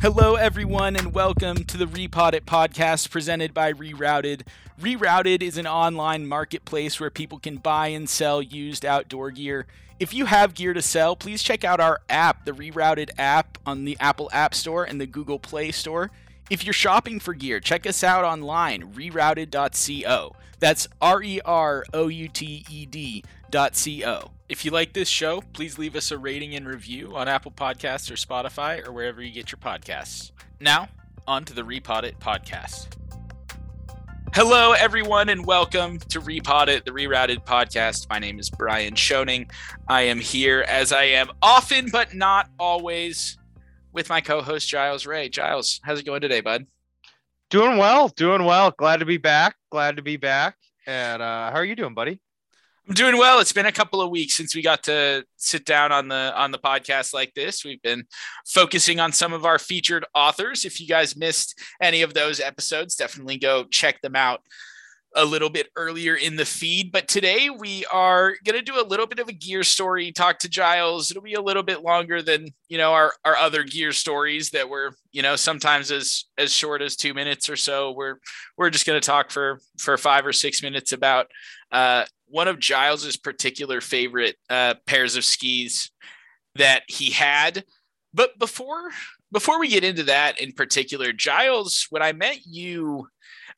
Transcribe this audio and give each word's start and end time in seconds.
Hello, 0.00 0.36
everyone, 0.36 0.94
and 0.94 1.12
welcome 1.12 1.64
to 1.64 1.76
the 1.76 1.84
Repod 1.84 2.40
podcast 2.42 3.10
presented 3.10 3.52
by 3.52 3.72
Rerouted. 3.72 4.42
Rerouted 4.80 5.42
is 5.42 5.58
an 5.58 5.66
online 5.66 6.24
marketplace 6.28 7.00
where 7.00 7.10
people 7.10 7.40
can 7.40 7.56
buy 7.56 7.88
and 7.88 8.08
sell 8.08 8.40
used 8.40 8.84
outdoor 8.84 9.32
gear. 9.32 9.66
If 9.98 10.14
you 10.14 10.26
have 10.26 10.54
gear 10.54 10.72
to 10.72 10.82
sell, 10.82 11.16
please 11.16 11.42
check 11.42 11.64
out 11.64 11.80
our 11.80 12.00
app, 12.08 12.44
the 12.44 12.52
Rerouted 12.52 13.10
app, 13.18 13.58
on 13.66 13.86
the 13.86 13.96
Apple 13.98 14.30
App 14.32 14.54
Store 14.54 14.84
and 14.84 15.00
the 15.00 15.06
Google 15.06 15.40
Play 15.40 15.72
Store. 15.72 16.12
If 16.50 16.64
you're 16.64 16.72
shopping 16.72 17.20
for 17.20 17.34
gear, 17.34 17.60
check 17.60 17.86
us 17.86 18.02
out 18.02 18.24
online, 18.24 18.94
rerouted.co. 18.94 20.34
That's 20.60 20.88
R 21.00 21.22
E 21.22 21.40
R 21.44 21.84
O 21.92 22.08
U 22.08 22.28
T 22.28 22.64
E 22.70 22.86
D.co. 22.86 24.30
If 24.48 24.64
you 24.64 24.70
like 24.70 24.94
this 24.94 25.08
show, 25.08 25.42
please 25.52 25.78
leave 25.78 25.94
us 25.94 26.10
a 26.10 26.16
rating 26.16 26.54
and 26.54 26.66
review 26.66 27.14
on 27.14 27.28
Apple 27.28 27.52
Podcasts 27.52 28.10
or 28.10 28.14
Spotify 28.14 28.86
or 28.86 28.92
wherever 28.92 29.22
you 29.22 29.30
get 29.30 29.52
your 29.52 29.58
podcasts. 29.58 30.32
Now, 30.58 30.88
on 31.26 31.44
to 31.44 31.52
the 31.52 31.62
Repod 31.62 32.04
It 32.04 32.18
podcast. 32.18 32.88
Hello, 34.34 34.72
everyone, 34.72 35.28
and 35.28 35.44
welcome 35.44 35.98
to 35.98 36.20
Repod 36.20 36.68
It, 36.68 36.86
the 36.86 36.92
Rerouted 36.92 37.44
podcast. 37.44 38.08
My 38.08 38.18
name 38.18 38.38
is 38.38 38.48
Brian 38.48 38.94
Schoening. 38.94 39.50
I 39.86 40.02
am 40.02 40.18
here 40.18 40.64
as 40.66 40.92
I 40.92 41.04
am 41.04 41.30
often, 41.42 41.90
but 41.90 42.14
not 42.14 42.48
always, 42.58 43.36
with 43.98 44.08
my 44.08 44.20
co 44.20 44.40
host, 44.40 44.68
Giles 44.68 45.06
Ray. 45.06 45.28
Giles, 45.28 45.80
how's 45.82 45.98
it 45.98 46.06
going 46.06 46.20
today, 46.20 46.40
bud? 46.40 46.66
Doing 47.50 47.78
well, 47.78 48.06
doing 48.06 48.44
well. 48.44 48.70
Glad 48.70 48.98
to 49.00 49.04
be 49.04 49.16
back. 49.16 49.56
Glad 49.70 49.96
to 49.96 50.02
be 50.02 50.16
back. 50.16 50.54
And 50.86 51.20
uh, 51.20 51.50
how 51.50 51.56
are 51.56 51.64
you 51.64 51.74
doing, 51.74 51.94
buddy? 51.94 52.20
I'm 52.86 52.94
doing 52.94 53.18
well. 53.18 53.40
It's 53.40 53.52
been 53.52 53.66
a 53.66 53.72
couple 53.72 54.00
of 54.00 54.10
weeks 54.10 54.34
since 54.34 54.54
we 54.54 54.62
got 54.62 54.84
to 54.84 55.24
sit 55.36 55.64
down 55.64 55.90
on 55.90 56.06
the 56.06 56.32
on 56.36 56.52
the 56.52 56.60
podcast 56.60 57.12
like 57.12 57.34
this. 57.34 57.64
We've 57.64 57.82
been 57.82 58.04
focusing 58.46 59.00
on 59.00 59.10
some 59.10 59.32
of 59.32 59.44
our 59.44 59.58
featured 59.58 60.06
authors. 60.14 60.64
If 60.64 60.80
you 60.80 60.86
guys 60.86 61.16
missed 61.16 61.60
any 61.82 62.02
of 62.02 62.14
those 62.14 62.38
episodes, 62.38 62.94
definitely 62.94 63.36
go 63.36 63.64
check 63.64 64.00
them 64.00 64.14
out 64.14 64.42
a 65.16 65.24
little 65.24 65.48
bit 65.48 65.68
earlier 65.74 66.14
in 66.14 66.36
the 66.36 66.44
feed. 66.44 66.92
But 66.92 67.08
today 67.08 67.48
we 67.50 67.84
are 67.86 68.34
going 68.44 68.58
to 68.58 68.62
do 68.62 68.80
a 68.80 68.86
little 68.86 69.06
bit 69.06 69.18
of 69.18 69.28
a 69.28 69.32
gear 69.32 69.62
story, 69.62 70.12
talk 70.12 70.38
to 70.40 70.48
Giles. 70.48 71.10
It'll 71.10 71.22
be 71.22 71.34
a 71.34 71.40
little 71.40 71.62
bit 71.62 71.82
longer 71.82 72.20
than, 72.22 72.48
you 72.68 72.78
know, 72.78 72.92
our, 72.92 73.12
our 73.24 73.36
other 73.36 73.64
gear 73.64 73.92
stories 73.92 74.50
that 74.50 74.68
were, 74.68 74.92
you 75.10 75.22
know, 75.22 75.34
sometimes 75.34 75.90
as, 75.90 76.26
as 76.36 76.52
short 76.52 76.82
as 76.82 76.94
two 76.94 77.14
minutes 77.14 77.48
or 77.48 77.56
so. 77.56 77.92
We're, 77.92 78.16
we're 78.56 78.70
just 78.70 78.86
going 78.86 79.00
to 79.00 79.06
talk 79.06 79.30
for, 79.30 79.60
for 79.78 79.96
five 79.96 80.26
or 80.26 80.32
six 80.32 80.62
minutes 80.62 80.92
about, 80.92 81.28
uh, 81.72 82.04
one 82.26 82.48
of 82.48 82.58
Giles's 82.58 83.16
particular 83.16 83.80
favorite, 83.80 84.36
uh, 84.50 84.74
pairs 84.86 85.16
of 85.16 85.24
skis 85.24 85.90
that 86.56 86.82
he 86.86 87.10
had. 87.10 87.64
But 88.12 88.38
before, 88.38 88.90
before 89.32 89.58
we 89.58 89.68
get 89.68 89.84
into 89.84 90.04
that 90.04 90.40
in 90.40 90.52
particular, 90.52 91.12
Giles, 91.12 91.86
when 91.90 92.02
I 92.02 92.12
met 92.12 92.40
you, 92.44 93.08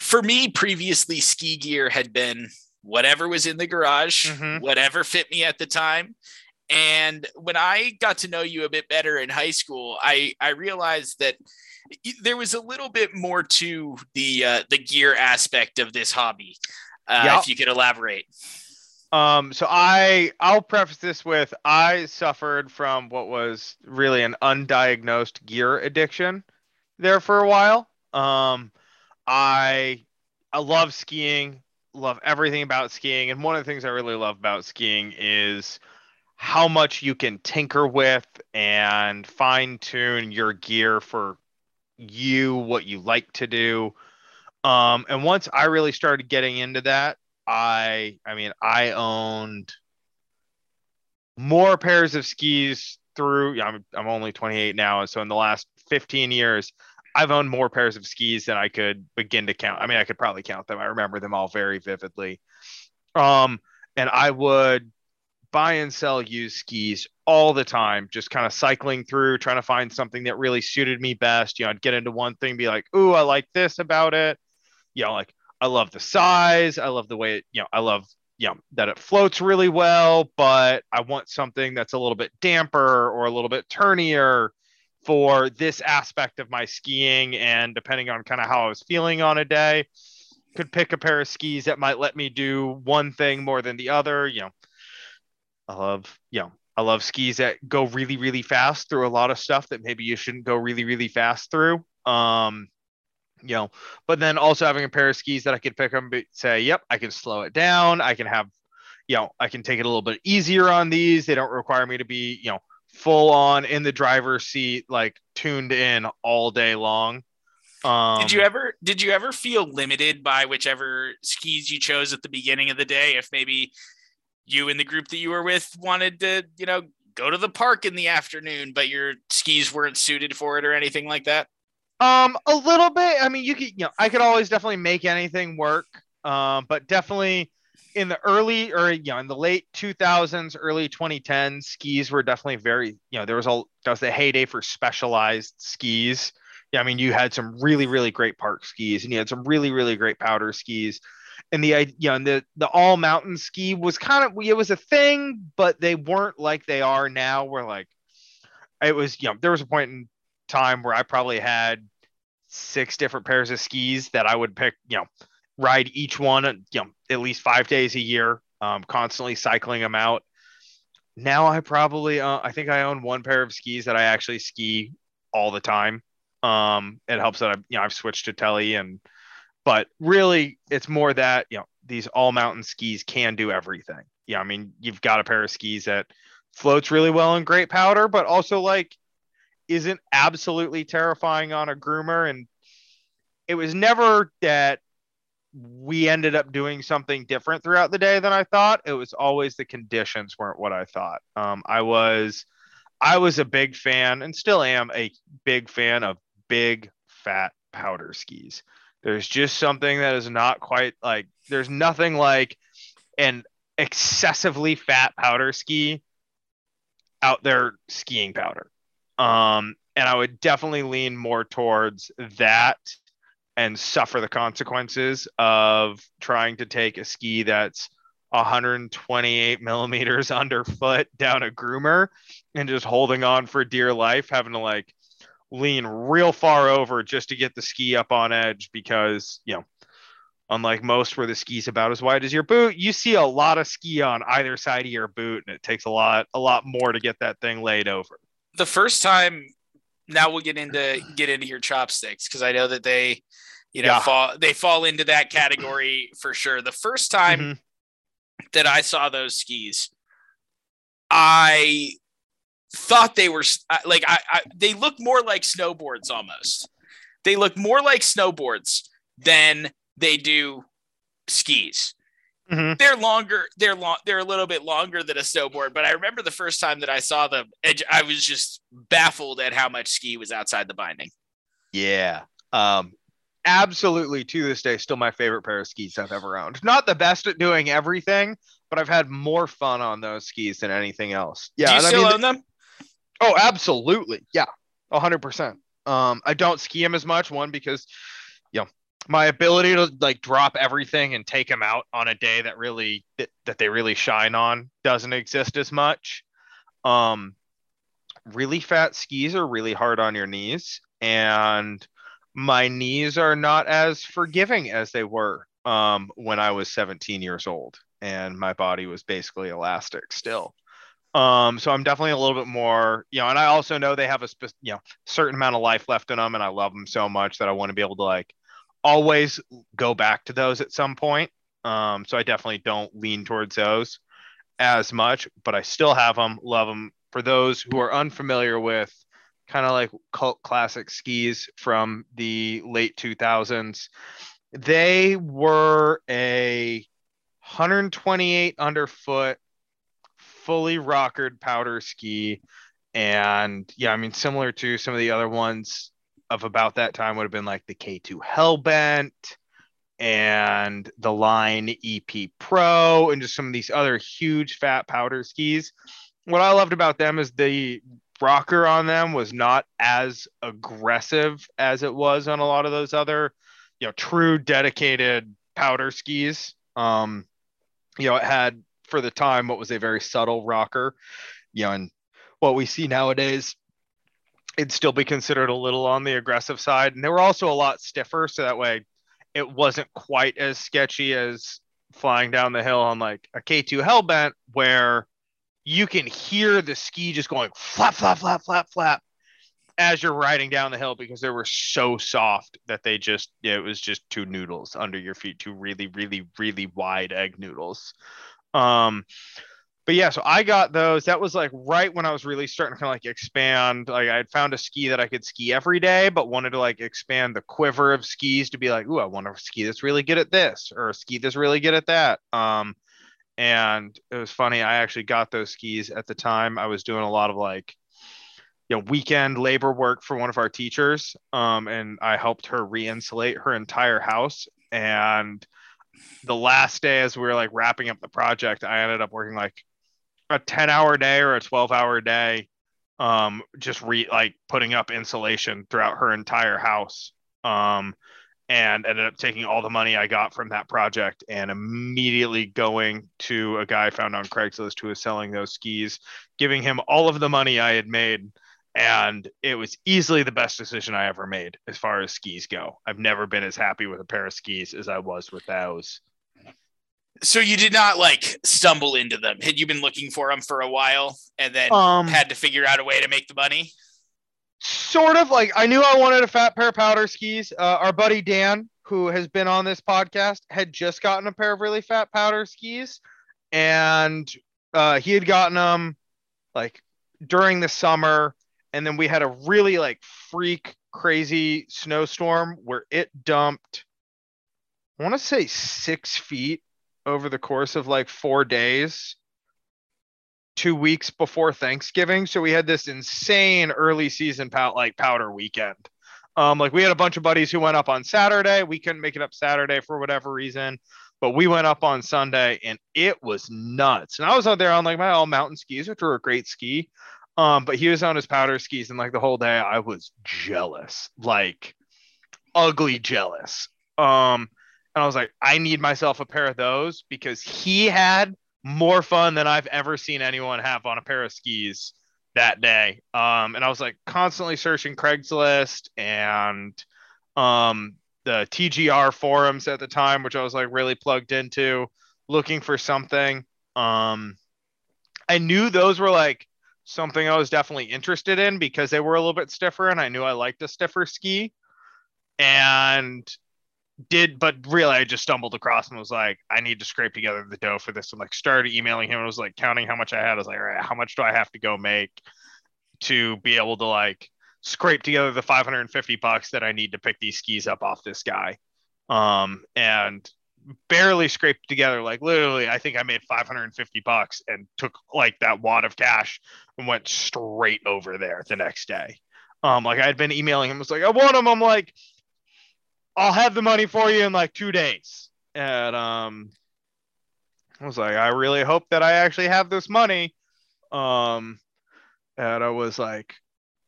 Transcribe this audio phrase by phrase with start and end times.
[0.00, 2.48] for me, previously ski gear had been
[2.82, 4.62] whatever was in the garage, mm-hmm.
[4.62, 6.16] whatever fit me at the time.
[6.70, 10.50] And when I got to know you a bit better in high school, I I
[10.50, 11.36] realized that
[12.22, 16.56] there was a little bit more to the uh, the gear aspect of this hobby.
[17.06, 17.40] Uh, yep.
[17.40, 18.24] If you could elaborate.
[19.12, 25.44] Um, so I I'll preface this with I suffered from what was really an undiagnosed
[25.44, 26.44] gear addiction
[26.98, 27.88] there for a while.
[28.12, 28.70] Um,
[29.30, 30.04] I
[30.52, 31.62] I love skiing,
[31.94, 35.78] love everything about skiing, and one of the things I really love about skiing is
[36.34, 41.38] how much you can tinker with and fine tune your gear for
[41.96, 43.94] you, what you like to do.
[44.64, 47.16] Um, and once I really started getting into that,
[47.46, 49.72] I I mean I owned
[51.36, 56.30] more pairs of skis through I'm I'm only 28 now so in the last 15
[56.32, 56.72] years
[57.14, 59.80] I've owned more pairs of skis than I could begin to count.
[59.80, 60.78] I mean, I could probably count them.
[60.78, 62.40] I remember them all very vividly.
[63.14, 63.60] Um,
[63.96, 64.90] and I would
[65.52, 69.62] buy and sell used skis all the time, just kind of cycling through, trying to
[69.62, 71.58] find something that really suited me best.
[71.58, 74.38] You know, I'd get into one thing, be like, "Ooh, I like this about it."
[74.94, 77.80] You know, like I love the size, I love the way it, you know, I
[77.80, 78.06] love
[78.38, 82.32] you know that it floats really well, but I want something that's a little bit
[82.40, 84.52] damper or a little bit turnier
[85.04, 89.22] for this aspect of my skiing and depending on kind of how I was feeling
[89.22, 89.86] on a day
[90.56, 93.76] could pick a pair of skis that might let me do one thing more than
[93.76, 94.50] the other you know.
[95.68, 99.30] I love you know I love skis that go really really fast through a lot
[99.30, 102.68] of stuff that maybe you shouldn't go really really fast through um
[103.42, 103.70] you know.
[104.06, 106.60] But then also having a pair of skis that I could pick up and say
[106.62, 108.00] yep I can slow it down.
[108.00, 108.48] I can have
[109.06, 111.26] you know I can take it a little bit easier on these.
[111.26, 112.58] They don't require me to be you know
[112.94, 117.22] full on in the driver's seat, like tuned in all day long.
[117.82, 122.22] Um, did you ever did you ever feel limited by whichever skis you chose at
[122.22, 123.16] the beginning of the day?
[123.16, 123.72] If maybe
[124.44, 126.82] you and the group that you were with wanted to, you know,
[127.14, 130.74] go to the park in the afternoon, but your skis weren't suited for it or
[130.74, 131.48] anything like that?
[132.00, 133.16] Um, a little bit.
[133.22, 135.86] I mean, you could, you know, I could always definitely make anything work.
[136.24, 137.50] Um, but definitely
[137.94, 142.56] in the early or you know in the late 2000s early 2010s skis were definitely
[142.56, 146.32] very you know there was a that was the heyday for specialized skis.
[146.72, 149.44] Yeah i mean you had some really really great park skis and you had some
[149.44, 151.00] really really great powder skis.
[151.52, 154.76] And the you know the the all mountain ski was kind of it was a
[154.76, 157.88] thing but they weren't like they are now where like
[158.82, 160.08] it was you know there was a point in
[160.48, 161.86] time where i probably had
[162.48, 165.06] six different pairs of skis that i would pick you know
[165.60, 169.94] ride each one, you know, at least five days a year, um, constantly cycling them
[169.94, 170.24] out.
[171.16, 174.38] Now I probably, uh, I think I own one pair of skis that I actually
[174.38, 174.92] ski
[175.32, 176.02] all the time.
[176.42, 179.00] Um, it helps that I've, you know, I've switched to tele and,
[179.64, 184.02] but really it's more that, you know, these all mountain skis can do everything.
[184.26, 184.40] Yeah.
[184.40, 186.06] I mean, you've got a pair of skis that
[186.54, 188.96] floats really well in great powder, but also like
[189.68, 192.30] isn't absolutely terrifying on a groomer.
[192.30, 192.48] And
[193.46, 194.80] it was never that
[195.52, 198.82] we ended up doing something different throughout the day than I thought.
[198.84, 201.22] It was always the conditions weren't what I thought.
[201.36, 202.44] Um, I was,
[203.00, 205.10] I was a big fan and still am a
[205.44, 206.18] big fan of
[206.48, 208.62] big fat powder skis.
[209.02, 212.56] There's just something that is not quite like there's nothing like
[213.16, 213.44] an
[213.78, 216.02] excessively fat powder ski
[217.22, 218.70] out there skiing powder.
[219.18, 222.78] Um, and I would definitely lean more towards that
[223.60, 227.90] and suffer the consequences of trying to take a ski that's
[228.30, 232.08] 128 millimeters underfoot down a groomer
[232.54, 234.90] and just holding on for dear life, having to like
[235.50, 239.64] lean real far over just to get the ski up on edge because, you know,
[240.48, 243.58] unlike most where the ski's about as wide as your boot, you see a lot
[243.58, 246.62] of ski on either side of your boot and it takes a lot a lot
[246.64, 248.18] more to get that thing laid over.
[248.56, 249.44] The first time
[250.10, 253.22] now we'll get into get into your chopsticks because I know that they
[253.72, 254.00] you know yeah.
[254.00, 256.62] fall they fall into that category for sure.
[256.62, 257.52] The first time mm-hmm.
[258.52, 259.90] that I saw those skis,
[261.10, 261.92] I
[262.74, 263.44] thought they were
[263.84, 266.68] like I, I they look more like snowboards almost.
[267.24, 270.64] They look more like snowboards than they do
[271.28, 271.94] skis.
[272.50, 272.74] Mm-hmm.
[272.78, 273.44] They're longer.
[273.56, 273.96] They're long.
[274.04, 275.72] They're a little bit longer than a snowboard.
[275.72, 277.50] But I remember the first time that I saw them,
[277.90, 281.10] I was just baffled at how much ski was outside the binding.
[281.72, 282.92] Yeah, um,
[283.44, 284.24] absolutely.
[284.24, 286.62] To this day, still my favorite pair of skis I've ever owned.
[286.64, 288.36] Not the best at doing everything,
[288.68, 291.50] but I've had more fun on those skis than anything else.
[291.56, 292.44] Yeah, Do you still I mean, own them?
[293.20, 294.26] Oh, absolutely.
[294.34, 294.46] Yeah,
[294.92, 295.58] hundred percent.
[295.86, 297.30] Um, I don't ski them as much.
[297.30, 297.86] One because,
[298.52, 298.66] you know,
[299.10, 303.04] my ability to like drop everything and take them out on a day that really
[303.18, 306.22] that, that they really shine on doesn't exist as much.
[306.84, 307.34] Um,
[308.32, 311.84] really fat skis are really hard on your knees, and
[312.34, 317.48] my knees are not as forgiving as they were um, when I was 17 years
[317.48, 320.54] old, and my body was basically elastic still.
[321.14, 324.06] Um, so I'm definitely a little bit more, you know, and I also know they
[324.06, 326.72] have a spe- you know certain amount of life left in them, and I love
[326.72, 328.32] them so much that I want to be able to like
[328.82, 329.40] always
[329.76, 331.30] go back to those at some point.
[331.64, 334.00] Um, so I definitely don't lean towards those
[334.58, 336.92] as much, but I still have them, love them.
[337.12, 338.92] For those who are unfamiliar with
[339.48, 343.88] kind of like cult classic skis from the late 2000s,
[344.52, 346.86] they were a
[347.40, 349.38] 128 underfoot
[350.18, 352.42] fully rockered powder ski.
[352.94, 355.90] And yeah, I mean, similar to some of the other ones
[356.30, 359.36] of about that time would have been like the K2 Hellbent
[359.98, 365.72] and the Line EP Pro and just some of these other huge fat powder skis.
[366.24, 367.82] What I loved about them is the
[368.20, 372.94] rocker on them was not as aggressive as it was on a lot of those
[372.94, 373.32] other,
[373.80, 376.54] you know, true dedicated powder skis.
[376.76, 377.26] Um,
[377.98, 380.94] you know, it had for the time what was a very subtle rocker,
[381.52, 381.90] you know, and
[382.38, 383.54] what we see nowadays,
[384.60, 386.94] it'd still be considered a little on the aggressive side.
[386.94, 388.84] And they were also a lot stiffer, so that way
[389.32, 391.60] it wasn't quite as sketchy as
[391.92, 395.06] flying down the hill on like a K2 Hellbent, where
[395.64, 399.02] you can hear the ski just going flap, flap, flap, flap, flap
[399.78, 403.54] as you're riding down the hill because they were so soft that they just yeah,
[403.54, 407.94] it was just two noodles under your feet, two really, really, really wide egg noodles.
[408.52, 409.06] Um,
[409.86, 411.06] but yeah, so I got those.
[411.06, 413.88] That was like right when I was really starting to kind of like expand.
[413.88, 416.58] Like I had found a ski that I could ski every day, but wanted to
[416.58, 419.82] like expand the quiver of skis to be like, ooh, I want a ski that's
[419.82, 422.20] really good at this or a ski that's really good at that.
[422.32, 422.76] Um,
[423.38, 424.60] and it was funny.
[424.60, 426.58] I actually got those skis at the time.
[426.58, 427.74] I was doing a lot of like,
[428.68, 431.16] you know, weekend labor work for one of our teachers.
[431.32, 434.46] Um, and I helped her re-insulate her entire house.
[434.70, 435.44] And
[436.24, 439.34] the last day as we were like wrapping up the project, I ended up working
[439.34, 439.54] like
[440.30, 442.48] a 10 hour day or a 12 hour day
[442.98, 447.12] um just re like putting up insulation throughout her entire house
[447.44, 447.94] um
[448.50, 453.08] and ended up taking all the money I got from that project and immediately going
[453.20, 456.00] to a guy I found on Craigslist who was selling those skis,
[456.36, 458.32] giving him all of the money I had made.
[458.74, 462.80] And it was easily the best decision I ever made as far as skis go.
[462.84, 466.00] I've never been as happy with a pair of skis as I was with those.
[467.22, 469.38] So you did not like stumble into them.
[469.40, 472.66] Had you been looking for them for a while and then um, had to figure
[472.66, 473.72] out a way to make the money?
[474.60, 477.52] Sort of like I knew I wanted a fat pair of powder skis.
[477.58, 481.52] Uh, our buddy Dan, who has been on this podcast, had just gotten a pair
[481.52, 483.00] of really fat powder skis,
[483.52, 484.30] and
[484.74, 485.96] uh, he had gotten them
[486.54, 486.82] like
[487.26, 488.34] during the summer,
[488.72, 490.00] and then we had a really like
[490.30, 493.84] freak crazy snowstorm where it dumped.
[494.98, 496.62] I want to say six feet
[497.06, 499.16] over the course of like four days,
[500.56, 502.26] two weeks before Thanksgiving.
[502.26, 505.76] So we had this insane early season pow- like powder weekend.
[506.36, 508.62] Um, like we had a bunch of buddies who went up on Saturday.
[508.62, 510.78] We couldn't make it up Saturday for whatever reason,
[511.20, 514.18] but we went up on Sunday and it was nuts.
[514.18, 516.46] And I was out there on like my all mountain skis, which were a great
[516.46, 516.88] ski.
[517.36, 520.12] Um, but he was on his powder skis and like the whole day I was
[520.24, 521.74] jealous, like
[522.54, 523.68] ugly jealous.
[523.98, 524.48] Um,
[524.94, 529.02] and I was like, I need myself a pair of those because he had more
[529.02, 531.92] fun than I've ever seen anyone have on a pair of skis
[532.34, 533.00] that day.
[533.14, 536.72] Um, and I was like constantly searching Craigslist and
[537.36, 537.94] um,
[538.24, 541.86] the TGR forums at the time, which I was like really plugged into,
[542.28, 543.44] looking for something.
[543.76, 544.36] Um,
[545.28, 546.46] I knew those were like
[546.84, 550.08] something I was definitely interested in because they were a little bit stiffer, and I
[550.08, 551.52] knew I liked a stiffer ski.
[552.38, 553.28] And
[554.08, 557.44] did but really I just stumbled across and was like, I need to scrape together
[557.48, 558.12] the dough for this.
[558.12, 560.32] And like started emailing him and was like counting how much I had.
[560.32, 562.10] I was like, all right, how much do I have to go make
[563.00, 564.28] to be able to like
[564.62, 568.22] scrape together the 550 bucks that I need to pick these skis up off this
[568.22, 568.58] guy.
[569.08, 570.28] Um and
[570.88, 575.62] barely scraped together like literally I think I made 550 bucks and took like that
[575.62, 576.38] wad of cash
[576.76, 579.18] and went straight over there the next day.
[579.62, 581.92] Um like I had been emailing him was like I want them I'm like
[583.16, 585.28] I'll have the money for you in like two days.
[585.54, 586.50] And um,
[587.80, 590.34] I was like, I really hope that I actually have this money.
[590.92, 591.58] Um,
[592.36, 593.34] and I was like,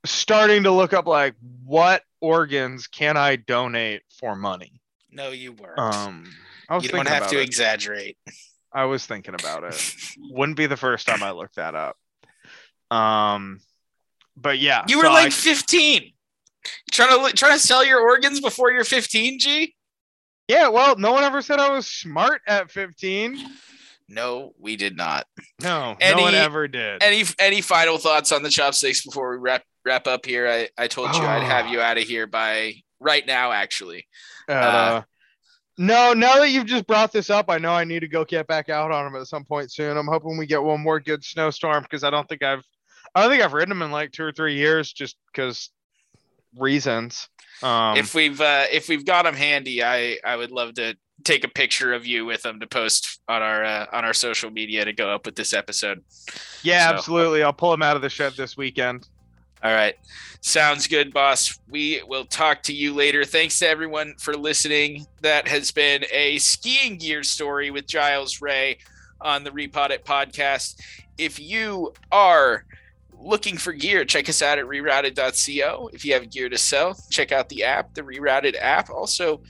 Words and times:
starting 0.04 0.64
to 0.64 0.70
look 0.70 0.92
up 0.92 1.06
like 1.06 1.34
what 1.64 2.02
organs 2.20 2.86
can 2.86 3.16
I 3.16 3.36
donate 3.36 4.02
for 4.18 4.34
money? 4.34 4.80
No, 5.10 5.30
you 5.30 5.52
weren't. 5.52 5.78
Um, 5.78 6.24
I 6.68 6.76
was 6.76 6.84
you 6.84 6.90
don't 6.90 7.06
have 7.06 7.28
to 7.28 7.38
it. 7.38 7.44
exaggerate. 7.44 8.16
I 8.72 8.86
was 8.86 9.04
thinking 9.04 9.34
about 9.34 9.64
it. 9.64 9.94
Wouldn't 10.30 10.56
be 10.56 10.66
the 10.66 10.76
first 10.76 11.06
time 11.06 11.22
I 11.22 11.32
looked 11.32 11.56
that 11.56 11.74
up. 11.74 11.96
Um, 12.90 13.60
but 14.36 14.58
yeah, 14.58 14.84
you 14.88 14.98
were 14.98 15.04
so 15.04 15.12
like 15.12 15.26
I, 15.26 15.30
15 15.30 16.12
trying 16.90 17.26
to 17.28 17.32
trying 17.34 17.52
to 17.52 17.58
sell 17.58 17.84
your 17.84 18.00
organs 18.00 18.40
before 18.40 18.72
you're 18.72 18.84
15, 18.84 19.38
G? 19.38 19.74
Yeah, 20.48 20.68
well, 20.68 20.96
no 20.96 21.12
one 21.12 21.24
ever 21.24 21.40
said 21.42 21.58
I 21.58 21.70
was 21.70 21.86
smart 21.86 22.42
at 22.46 22.70
15. 22.70 23.38
No, 24.08 24.52
we 24.58 24.76
did 24.76 24.96
not. 24.96 25.26
No, 25.62 25.96
any, 26.00 26.16
no 26.16 26.22
one 26.22 26.34
ever 26.34 26.68
did. 26.68 27.02
Any 27.02 27.24
any 27.38 27.60
final 27.60 27.98
thoughts 27.98 28.32
on 28.32 28.42
the 28.42 28.50
chopsticks 28.50 29.04
before 29.04 29.30
we 29.30 29.38
wrap 29.38 29.62
wrap 29.84 30.06
up 30.06 30.26
here? 30.26 30.48
I, 30.48 30.68
I 30.76 30.88
told 30.88 31.14
you 31.14 31.22
oh. 31.22 31.26
I'd 31.26 31.42
have 31.42 31.68
you 31.68 31.80
out 31.82 31.98
of 31.98 32.04
here 32.04 32.26
by 32.26 32.74
right 33.00 33.26
now, 33.26 33.52
actually. 33.52 34.06
Uh, 34.48 34.52
uh, 34.52 35.02
no, 35.78 36.12
now 36.12 36.34
that 36.36 36.50
you've 36.50 36.66
just 36.66 36.86
brought 36.86 37.12
this 37.12 37.30
up, 37.30 37.46
I 37.48 37.58
know 37.58 37.72
I 37.72 37.84
need 37.84 38.00
to 38.00 38.08
go 38.08 38.24
get 38.24 38.46
back 38.46 38.68
out 38.68 38.90
on 38.90 39.04
them 39.04 39.20
at 39.20 39.28
some 39.28 39.44
point 39.44 39.72
soon. 39.72 39.96
I'm 39.96 40.06
hoping 40.06 40.36
we 40.36 40.46
get 40.46 40.62
one 40.62 40.82
more 40.82 41.00
good 41.00 41.24
snowstorm 41.24 41.82
because 41.82 42.04
I 42.04 42.10
don't 42.10 42.28
think 42.28 42.42
I've 42.42 42.64
I 43.14 43.22
don't 43.22 43.30
think 43.30 43.42
I've 43.42 43.52
ridden 43.52 43.70
them 43.70 43.82
in 43.82 43.90
like 43.90 44.12
two 44.12 44.24
or 44.24 44.32
three 44.32 44.54
years 44.54 44.92
just 44.92 45.16
because 45.32 45.70
reasons. 46.58 47.28
Um, 47.62 47.96
if 47.96 48.14
we've 48.14 48.40
uh, 48.40 48.64
if 48.72 48.88
we've 48.88 49.04
got 49.04 49.24
them 49.24 49.34
handy, 49.34 49.82
I 49.82 50.18
I 50.24 50.36
would 50.36 50.50
love 50.50 50.74
to 50.74 50.96
take 51.24 51.44
a 51.44 51.48
picture 51.48 51.92
of 51.92 52.04
you 52.04 52.24
with 52.24 52.42
them 52.42 52.60
to 52.60 52.66
post 52.66 53.20
on 53.28 53.42
our 53.42 53.64
uh, 53.64 53.86
on 53.92 54.04
our 54.04 54.14
social 54.14 54.50
media 54.50 54.84
to 54.84 54.92
go 54.92 55.10
up 55.10 55.26
with 55.26 55.36
this 55.36 55.52
episode. 55.52 56.02
Yeah, 56.62 56.88
so. 56.88 56.94
absolutely. 56.94 57.42
I'll 57.42 57.52
pull 57.52 57.70
them 57.70 57.82
out 57.82 57.96
of 57.96 58.02
the 58.02 58.10
shed 58.10 58.34
this 58.36 58.56
weekend. 58.56 59.08
All 59.62 59.72
right. 59.72 59.94
Sounds 60.40 60.88
good, 60.88 61.12
boss. 61.12 61.56
We 61.70 62.02
will 62.08 62.24
talk 62.24 62.64
to 62.64 62.72
you 62.72 62.92
later. 62.94 63.24
Thanks 63.24 63.60
to 63.60 63.68
everyone 63.68 64.14
for 64.18 64.36
listening. 64.36 65.06
That 65.20 65.46
has 65.46 65.70
been 65.70 66.04
a 66.10 66.38
skiing 66.38 66.98
gear 66.98 67.22
story 67.22 67.70
with 67.70 67.86
Giles 67.86 68.42
Ray 68.42 68.78
on 69.20 69.44
the 69.44 69.50
Repod 69.50 69.90
It 69.90 70.04
podcast. 70.04 70.80
If 71.16 71.38
you 71.38 71.92
are 72.10 72.64
looking 73.12 73.56
for 73.56 73.72
gear, 73.72 74.04
check 74.04 74.28
us 74.28 74.42
out 74.42 74.58
at 74.58 74.64
rerouted.co. 74.64 75.90
If 75.92 76.04
you 76.04 76.14
have 76.14 76.30
gear 76.30 76.48
to 76.48 76.58
sell, 76.58 76.96
check 77.10 77.32
out 77.32 77.48
the 77.48 77.64
app, 77.64 77.94
the 77.94 78.02
Rerouted 78.02 78.56
app. 78.60 78.90
Also, 78.90 79.42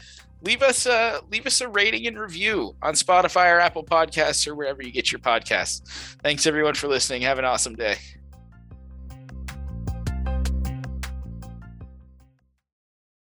leave 0.43 0.63
us 0.63 0.87
a 0.87 1.21
leave 1.31 1.47
us 1.47 1.61
a 1.61 1.69
rating 1.69 2.07
and 2.07 2.19
review 2.19 2.75
on 2.83 2.95
Spotify 2.95 3.55
or 3.55 3.61
Apple 3.61 3.85
Podcasts 3.85 4.47
or 4.47 4.55
wherever 4.55 4.83
you 4.83 4.93
get 4.93 5.13
your 5.13 5.21
podcasts. 5.21 5.83
Thanks 6.23 6.47
everyone 6.47 6.75
for 6.75 6.89
listening. 6.89 7.23
Have 7.23 7.39
an 7.39 7.45
awesome 7.45 7.75
day. 7.75 7.97